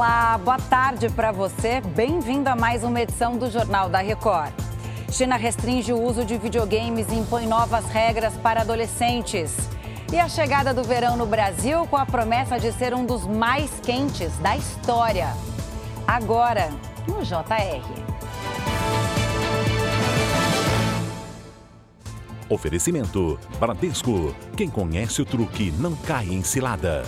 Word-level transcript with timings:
Olá, 0.00 0.38
boa 0.38 0.56
tarde 0.56 1.10
para 1.10 1.30
você. 1.30 1.82
Bem-vindo 1.82 2.48
a 2.48 2.56
mais 2.56 2.82
uma 2.82 3.02
edição 3.02 3.36
do 3.36 3.50
Jornal 3.50 3.90
da 3.90 3.98
Record. 3.98 4.50
China 5.12 5.36
restringe 5.36 5.92
o 5.92 6.02
uso 6.02 6.24
de 6.24 6.38
videogames 6.38 7.06
e 7.10 7.16
impõe 7.16 7.46
novas 7.46 7.84
regras 7.84 8.34
para 8.38 8.62
adolescentes. 8.62 9.54
E 10.10 10.18
a 10.18 10.26
chegada 10.26 10.72
do 10.72 10.82
verão 10.82 11.18
no 11.18 11.26
Brasil 11.26 11.86
com 11.86 11.98
a 11.98 12.06
promessa 12.06 12.58
de 12.58 12.72
ser 12.72 12.94
um 12.94 13.04
dos 13.04 13.26
mais 13.26 13.70
quentes 13.80 14.34
da 14.38 14.56
história. 14.56 15.34
Agora, 16.06 16.70
no 17.06 17.22
JR. 17.22 17.84
Oferecimento: 22.48 23.38
Bradesco. 23.58 24.34
Quem 24.56 24.70
conhece 24.70 25.20
o 25.20 25.26
truque 25.26 25.70
não 25.72 25.94
cai 25.94 26.30
em 26.30 26.42
cilada. 26.42 27.04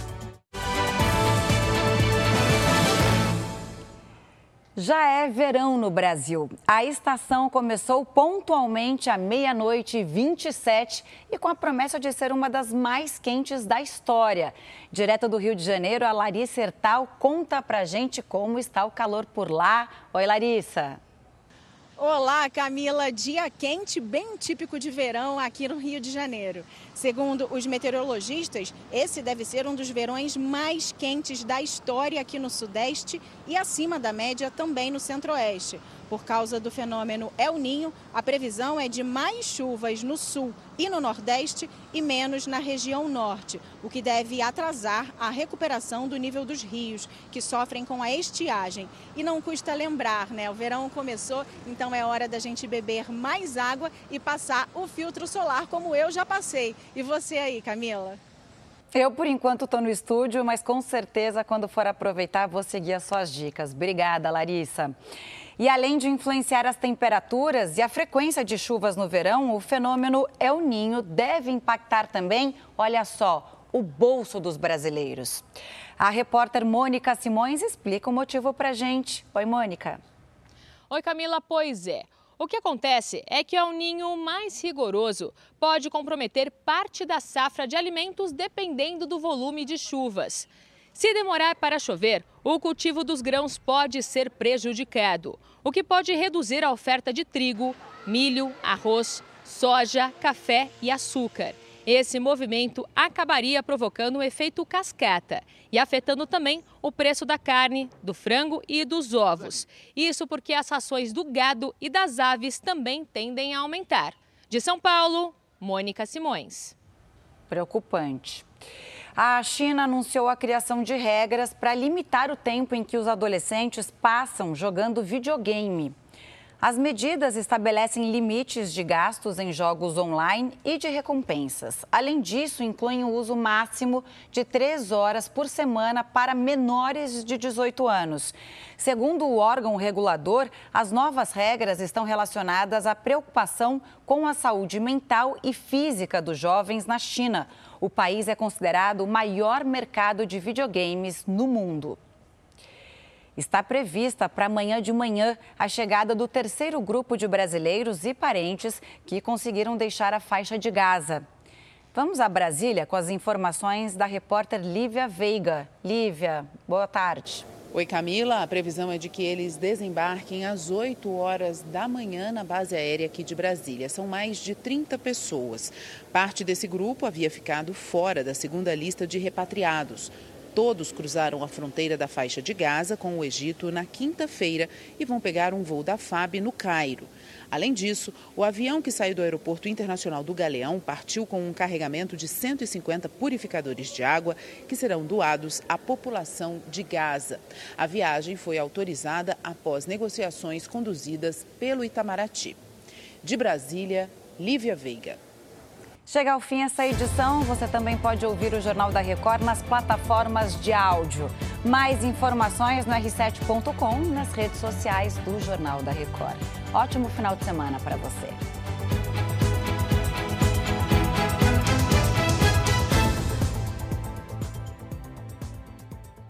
Já 4.82 5.06
é 5.06 5.28
verão 5.28 5.78
no 5.78 5.88
Brasil. 5.90 6.50
A 6.66 6.84
estação 6.84 7.48
começou 7.48 8.04
pontualmente 8.04 9.08
à 9.08 9.16
meia-noite 9.16 9.98
e 9.98 10.02
27 10.02 11.04
e 11.30 11.38
com 11.38 11.46
a 11.46 11.54
promessa 11.54 12.00
de 12.00 12.12
ser 12.12 12.32
uma 12.32 12.50
das 12.50 12.72
mais 12.72 13.16
quentes 13.16 13.64
da 13.64 13.80
história. 13.80 14.52
Direto 14.90 15.28
do 15.28 15.36
Rio 15.36 15.54
de 15.54 15.62
Janeiro, 15.62 16.04
a 16.04 16.10
Larissa 16.10 16.62
Hertal 16.62 17.06
conta 17.20 17.62
pra 17.62 17.84
gente 17.84 18.20
como 18.20 18.58
está 18.58 18.84
o 18.84 18.90
calor 18.90 19.24
por 19.24 19.52
lá. 19.52 19.88
Oi, 20.12 20.26
Larissa. 20.26 20.98
Olá, 21.96 22.48
Camila. 22.48 23.12
Dia 23.12 23.50
quente, 23.50 24.00
bem 24.00 24.36
típico 24.38 24.78
de 24.78 24.90
verão 24.90 25.38
aqui 25.38 25.68
no 25.68 25.76
Rio 25.76 26.00
de 26.00 26.10
Janeiro. 26.10 26.64
Segundo 26.94 27.46
os 27.50 27.66
meteorologistas, 27.66 28.72
esse 28.90 29.20
deve 29.20 29.44
ser 29.44 29.66
um 29.66 29.74
dos 29.74 29.90
verões 29.90 30.34
mais 30.34 30.90
quentes 30.90 31.44
da 31.44 31.60
história 31.60 32.20
aqui 32.20 32.38
no 32.38 32.48
Sudeste 32.48 33.20
e 33.46 33.56
acima 33.56 34.00
da 34.00 34.12
média 34.12 34.50
também 34.50 34.90
no 34.90 34.98
Centro-Oeste. 34.98 35.78
Por 36.08 36.24
causa 36.24 36.58
do 36.58 36.70
fenômeno 36.70 37.30
El 37.36 37.58
Ninho, 37.58 37.92
a 38.12 38.22
previsão 38.22 38.80
é 38.80 38.88
de 38.88 39.02
mais 39.02 39.44
chuvas 39.44 40.02
no 40.02 40.16
sul 40.16 40.52
e 40.82 40.90
no 40.90 41.00
nordeste 41.00 41.70
e 41.94 42.02
menos 42.02 42.44
na 42.44 42.58
região 42.58 43.08
norte, 43.08 43.60
o 43.84 43.88
que 43.88 44.02
deve 44.02 44.42
atrasar 44.42 45.14
a 45.18 45.30
recuperação 45.30 46.08
do 46.08 46.16
nível 46.16 46.44
dos 46.44 46.60
rios, 46.64 47.08
que 47.30 47.40
sofrem 47.40 47.84
com 47.84 48.02
a 48.02 48.10
estiagem. 48.10 48.88
E 49.14 49.22
não 49.22 49.40
custa 49.40 49.72
lembrar, 49.74 50.30
né? 50.30 50.50
O 50.50 50.54
verão 50.54 50.90
começou, 50.90 51.46
então 51.68 51.94
é 51.94 52.04
hora 52.04 52.26
da 52.26 52.40
gente 52.40 52.66
beber 52.66 53.12
mais 53.12 53.56
água 53.56 53.92
e 54.10 54.18
passar 54.18 54.68
o 54.74 54.88
filtro 54.88 55.24
solar, 55.28 55.68
como 55.68 55.94
eu 55.94 56.10
já 56.10 56.26
passei. 56.26 56.74
E 56.96 57.02
você 57.02 57.38
aí, 57.38 57.62
Camila? 57.62 58.18
Eu, 58.92 59.12
por 59.12 59.26
enquanto, 59.26 59.64
estou 59.64 59.80
no 59.80 59.88
estúdio, 59.88 60.44
mas 60.44 60.62
com 60.62 60.82
certeza, 60.82 61.44
quando 61.44 61.68
for 61.68 61.86
aproveitar, 61.86 62.48
vou 62.48 62.62
seguir 62.64 62.94
as 62.94 63.04
suas 63.04 63.32
dicas. 63.32 63.72
Obrigada, 63.72 64.32
Larissa. 64.32 64.94
E 65.62 65.68
além 65.68 65.96
de 65.96 66.08
influenciar 66.08 66.66
as 66.66 66.74
temperaturas 66.74 67.78
e 67.78 67.82
a 67.82 67.88
frequência 67.88 68.44
de 68.44 68.58
chuvas 68.58 68.96
no 68.96 69.08
verão, 69.08 69.54
o 69.54 69.60
fenômeno 69.60 70.26
El 70.40 70.60
Ninho 70.60 71.00
deve 71.00 71.52
impactar 71.52 72.08
também, 72.08 72.56
olha 72.76 73.04
só, 73.04 73.64
o 73.72 73.80
bolso 73.80 74.40
dos 74.40 74.56
brasileiros. 74.56 75.44
A 75.96 76.10
repórter 76.10 76.64
Mônica 76.64 77.14
Simões 77.14 77.62
explica 77.62 78.10
o 78.10 78.12
motivo 78.12 78.52
para 78.52 78.72
gente. 78.72 79.24
Oi, 79.32 79.44
Mônica. 79.44 80.00
Oi, 80.90 81.00
Camila. 81.00 81.40
Pois 81.40 81.86
é. 81.86 82.02
O 82.36 82.48
que 82.48 82.56
acontece 82.56 83.22
é 83.28 83.44
que 83.44 83.56
o 83.56 83.60
El 83.60 83.72
Ninho 83.74 84.16
mais 84.16 84.60
rigoroso 84.64 85.32
pode 85.60 85.88
comprometer 85.88 86.50
parte 86.50 87.04
da 87.04 87.20
safra 87.20 87.68
de 87.68 87.76
alimentos 87.76 88.32
dependendo 88.32 89.06
do 89.06 89.20
volume 89.20 89.64
de 89.64 89.78
chuvas. 89.78 90.48
Se 90.92 91.14
demorar 91.14 91.56
para 91.56 91.78
chover, 91.78 92.24
o 92.44 92.60
cultivo 92.60 93.02
dos 93.02 93.22
grãos 93.22 93.56
pode 93.56 94.02
ser 94.02 94.30
prejudicado, 94.30 95.38
o 95.64 95.72
que 95.72 95.82
pode 95.82 96.12
reduzir 96.14 96.62
a 96.62 96.70
oferta 96.70 97.12
de 97.12 97.24
trigo, 97.24 97.74
milho, 98.06 98.54
arroz, 98.62 99.22
soja, 99.44 100.12
café 100.20 100.70
e 100.82 100.90
açúcar. 100.90 101.54
Esse 101.86 102.20
movimento 102.20 102.86
acabaria 102.94 103.62
provocando 103.62 104.18
um 104.18 104.22
efeito 104.22 104.64
cascata 104.64 105.42
e 105.72 105.78
afetando 105.78 106.26
também 106.26 106.62
o 106.80 106.92
preço 106.92 107.24
da 107.24 107.38
carne, 107.38 107.90
do 108.02 108.14
frango 108.14 108.62
e 108.68 108.84
dos 108.84 109.14
ovos. 109.14 109.66
Isso 109.96 110.26
porque 110.26 110.52
as 110.52 110.68
rações 110.68 111.12
do 111.12 111.24
gado 111.24 111.74
e 111.80 111.88
das 111.88 112.18
aves 112.18 112.60
também 112.60 113.04
tendem 113.04 113.54
a 113.54 113.60
aumentar. 113.60 114.14
De 114.48 114.60
São 114.60 114.78
Paulo, 114.78 115.34
Mônica 115.58 116.04
Simões. 116.06 116.76
Preocupante. 117.48 118.44
A 119.14 119.42
China 119.42 119.84
anunciou 119.84 120.26
a 120.26 120.34
criação 120.34 120.82
de 120.82 120.94
regras 120.94 121.52
para 121.52 121.74
limitar 121.74 122.30
o 122.30 122.36
tempo 122.36 122.74
em 122.74 122.82
que 122.82 122.96
os 122.96 123.06
adolescentes 123.06 123.90
passam 123.90 124.54
jogando 124.54 125.02
videogame. 125.02 125.94
As 126.64 126.78
medidas 126.78 127.34
estabelecem 127.34 128.12
limites 128.12 128.72
de 128.72 128.84
gastos 128.84 129.40
em 129.40 129.52
jogos 129.52 129.98
online 129.98 130.56
e 130.64 130.78
de 130.78 130.86
recompensas. 130.86 131.84
Além 131.90 132.20
disso, 132.20 132.62
incluem 132.62 133.02
o 133.02 133.08
uso 133.08 133.34
máximo 133.34 134.04
de 134.30 134.44
três 134.44 134.92
horas 134.92 135.26
por 135.26 135.48
semana 135.48 136.04
para 136.04 136.36
menores 136.36 137.24
de 137.24 137.36
18 137.36 137.88
anos. 137.88 138.32
Segundo 138.76 139.26
o 139.26 139.38
órgão 139.38 139.74
regulador, 139.74 140.48
as 140.72 140.92
novas 140.92 141.32
regras 141.32 141.80
estão 141.80 142.04
relacionadas 142.04 142.86
à 142.86 142.94
preocupação 142.94 143.82
com 144.06 144.24
a 144.24 144.32
saúde 144.32 144.78
mental 144.78 145.36
e 145.42 145.52
física 145.52 146.22
dos 146.22 146.38
jovens 146.38 146.86
na 146.86 146.96
China 146.96 147.48
o 147.82 147.90
país 147.90 148.28
é 148.28 148.36
considerado 148.36 149.00
o 149.00 149.08
maior 149.08 149.64
mercado 149.64 150.24
de 150.24 150.38
videogames 150.38 151.26
no 151.26 151.48
mundo. 151.48 151.98
Está 153.36 153.62
prevista 153.62 154.28
para 154.28 154.46
amanhã 154.46 154.82
de 154.82 154.92
manhã 154.92 155.38
a 155.58 155.66
chegada 155.66 156.14
do 156.14 156.28
terceiro 156.28 156.80
grupo 156.80 157.16
de 157.16 157.26
brasileiros 157.26 158.04
e 158.04 158.12
parentes 158.12 158.80
que 159.06 159.22
conseguiram 159.22 159.76
deixar 159.76 160.12
a 160.12 160.20
faixa 160.20 160.58
de 160.58 160.70
Gaza. 160.70 161.26
Vamos 161.94 162.20
a 162.20 162.28
Brasília 162.28 162.84
com 162.84 162.96
as 162.96 163.08
informações 163.08 163.94
da 163.94 164.04
repórter 164.04 164.60
Lívia 164.60 165.08
Veiga. 165.08 165.66
Lívia, 165.82 166.44
boa 166.68 166.86
tarde. 166.86 167.46
Oi, 167.74 167.86
Camila. 167.86 168.42
A 168.42 168.46
previsão 168.46 168.92
é 168.92 168.98
de 168.98 169.08
que 169.08 169.22
eles 169.22 169.56
desembarquem 169.56 170.44
às 170.44 170.70
8 170.70 171.10
horas 171.10 171.62
da 171.72 171.88
manhã 171.88 172.30
na 172.30 172.44
base 172.44 172.76
aérea 172.76 173.06
aqui 173.06 173.24
de 173.24 173.34
Brasília. 173.34 173.88
São 173.88 174.06
mais 174.06 174.36
de 174.36 174.54
30 174.54 174.98
pessoas. 174.98 175.72
Parte 176.12 176.44
desse 176.44 176.66
grupo 176.66 177.06
havia 177.06 177.30
ficado 177.30 177.72
fora 177.72 178.22
da 178.22 178.34
segunda 178.34 178.74
lista 178.74 179.06
de 179.06 179.18
repatriados. 179.18 180.12
Todos 180.54 180.92
cruzaram 180.92 181.42
a 181.42 181.48
fronteira 181.48 181.96
da 181.96 182.06
faixa 182.06 182.42
de 182.42 182.52
Gaza 182.52 182.94
com 182.94 183.18
o 183.18 183.24
Egito 183.24 183.72
na 183.72 183.86
quinta-feira 183.86 184.68
e 185.00 185.04
vão 185.04 185.18
pegar 185.18 185.54
um 185.54 185.62
voo 185.62 185.82
da 185.82 185.96
FAB 185.96 186.40
no 186.42 186.52
Cairo. 186.52 187.08
Além 187.50 187.72
disso, 187.72 188.12
o 188.36 188.44
avião 188.44 188.82
que 188.82 188.90
saiu 188.90 189.14
do 189.14 189.22
Aeroporto 189.22 189.66
Internacional 189.66 190.22
do 190.22 190.34
Galeão 190.34 190.78
partiu 190.78 191.24
com 191.24 191.48
um 191.48 191.54
carregamento 191.54 192.18
de 192.18 192.28
150 192.28 193.08
purificadores 193.08 193.90
de 193.94 194.02
água 194.02 194.36
que 194.68 194.76
serão 194.76 195.06
doados 195.06 195.62
à 195.66 195.78
população 195.78 196.60
de 196.70 196.82
Gaza. 196.82 197.40
A 197.76 197.86
viagem 197.86 198.36
foi 198.36 198.58
autorizada 198.58 199.38
após 199.42 199.86
negociações 199.86 200.66
conduzidas 200.66 201.46
pelo 201.58 201.82
Itamaraty. 201.82 202.54
De 203.24 203.38
Brasília, 203.38 204.10
Lívia 204.38 204.76
Veiga. 204.76 205.31
Chega 206.04 206.32
ao 206.32 206.40
fim 206.40 206.62
essa 206.62 206.86
edição. 206.86 207.42
Você 207.42 207.66
também 207.66 207.96
pode 207.96 208.26
ouvir 208.26 208.52
o 208.52 208.60
Jornal 208.60 208.90
da 208.90 209.00
Record 209.00 209.42
nas 209.42 209.62
plataformas 209.62 210.60
de 210.60 210.72
áudio. 210.72 211.30
Mais 211.64 212.02
informações 212.04 212.84
no 212.84 212.92
r7.com 212.92 214.02
e 214.02 214.08
nas 214.08 214.32
redes 214.32 214.58
sociais 214.58 215.16
do 215.18 215.40
Jornal 215.40 215.82
da 215.82 215.92
Record. 215.92 216.36
Ótimo 216.74 217.08
final 217.10 217.36
de 217.36 217.44
semana 217.44 217.78
para 217.78 217.96
você. 217.96 218.61